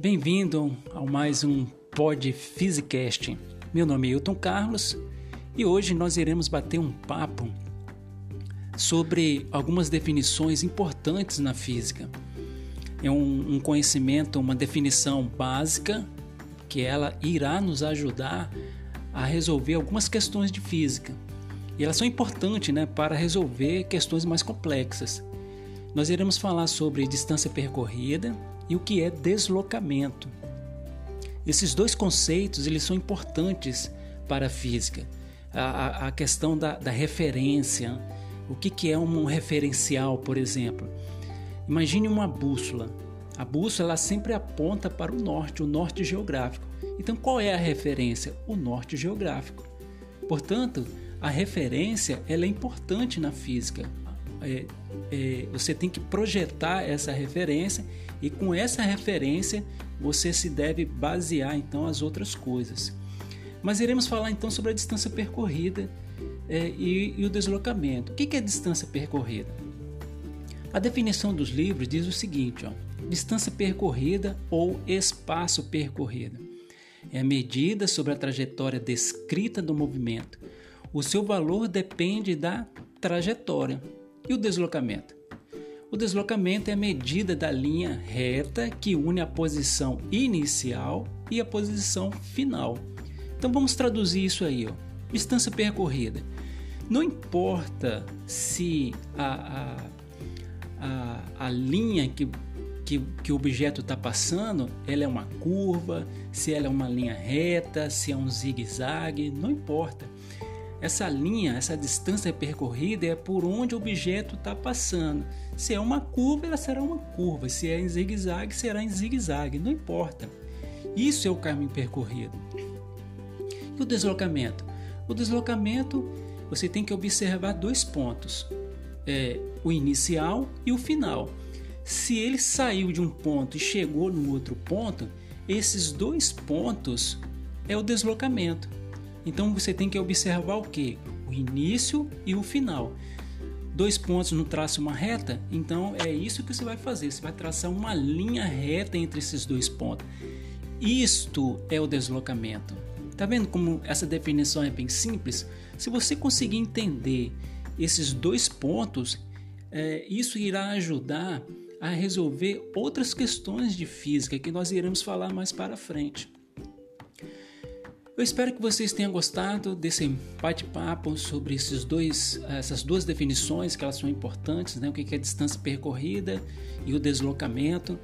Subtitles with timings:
[0.00, 3.36] Bem-vindo ao mais um Pod Physicast.
[3.70, 4.96] Meu nome é Hilton Carlos
[5.54, 7.46] e hoje nós iremos bater um papo
[8.78, 12.08] sobre algumas definições importantes na física.
[13.02, 16.08] É um, um conhecimento, uma definição básica
[16.66, 18.50] que ela irá nos ajudar
[19.12, 21.12] a resolver algumas questões de física.
[21.78, 25.22] E elas são importantes né, para resolver questões mais complexas.
[25.94, 28.34] Nós iremos falar sobre distância percorrida,
[28.70, 30.28] e o que é deslocamento.
[31.44, 33.90] Esses dois conceitos eles são importantes
[34.28, 35.04] para a física.
[35.52, 38.00] A, a, a questão da, da, referência,
[38.48, 40.88] o que, que é um referencial, por exemplo.
[41.68, 42.88] Imagine uma bússola.
[43.36, 46.66] A bússola sempre aponta para o norte, o norte geográfico.
[46.98, 48.34] Então, qual é a referência?
[48.46, 49.66] O norte geográfico.
[50.28, 50.86] Portanto,
[51.20, 53.90] a referência ela é importante na física
[54.42, 54.66] é,
[55.10, 57.84] é, você tem que projetar essa referência
[58.20, 59.64] e com essa referência
[60.00, 62.94] você se deve basear então as outras coisas.
[63.62, 65.90] Mas iremos falar então sobre a distância percorrida
[66.48, 68.12] é, e, e, o deslocamento.
[68.12, 69.52] O que é distância percorrida?
[70.72, 72.72] A definição dos livros diz o seguinte: ó,
[73.08, 76.50] distância percorrida ou espaço percorrido
[77.12, 80.38] é a medida sobre a trajetória descrita do movimento.
[80.92, 82.66] O seu valor depende da
[83.00, 83.80] trajetória.
[84.30, 85.12] E o deslocamento?
[85.90, 91.44] O deslocamento é a medida da linha reta que une a posição inicial e a
[91.44, 92.78] posição final.
[93.36, 94.72] Então vamos traduzir isso aí, ó.
[95.12, 96.22] distância percorrida.
[96.88, 99.80] Não importa se a,
[100.78, 102.28] a, a, a linha que,
[102.84, 107.14] que, que o objeto está passando, ela é uma curva, se ela é uma linha
[107.14, 110.06] reta, se é um zigue-zague, não importa.
[110.80, 115.26] Essa linha, essa distância percorrida é por onde o objeto está passando.
[115.56, 117.48] Se é uma curva, ela será uma curva.
[117.48, 119.58] Se é em zigue-zague, será em zigue-zague.
[119.58, 120.28] Não importa.
[120.96, 122.32] Isso é o caminho percorrido.
[123.78, 124.64] E o deslocamento?
[125.06, 126.08] O deslocamento,
[126.48, 128.46] você tem que observar dois pontos:
[129.06, 131.28] é, o inicial e o final.
[131.84, 135.08] Se ele saiu de um ponto e chegou no outro ponto,
[135.48, 137.18] esses dois pontos
[137.68, 138.68] é o deslocamento.
[139.24, 140.98] Então você tem que observar o que?
[141.26, 142.94] O início e o final.
[143.74, 147.10] Dois pontos no traço uma reta, então é isso que você vai fazer.
[147.10, 150.06] Você vai traçar uma linha reta entre esses dois pontos.
[150.80, 152.76] Isto é o deslocamento.
[153.16, 155.46] Tá vendo como essa definição é bem simples?
[155.76, 157.32] Se você conseguir entender
[157.78, 159.18] esses dois pontos,
[159.70, 161.42] é, isso irá ajudar
[161.80, 166.30] a resolver outras questões de física que nós iremos falar mais para frente.
[168.20, 170.06] Eu espero que vocês tenham gostado desse
[170.42, 174.90] bate-papo sobre esses dois, essas duas definições que elas são importantes, né?
[174.90, 176.38] o que é distância percorrida
[176.84, 177.98] e o deslocamento.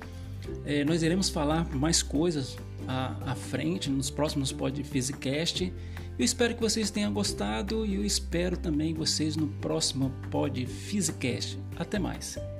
[0.64, 2.56] É, nós iremos falar mais coisas
[2.88, 5.70] à, à frente nos próximos Pod Physicast.
[6.18, 11.58] Eu espero que vocês tenham gostado e eu espero também vocês no próximo Pod Physicast.
[11.76, 12.55] Até mais!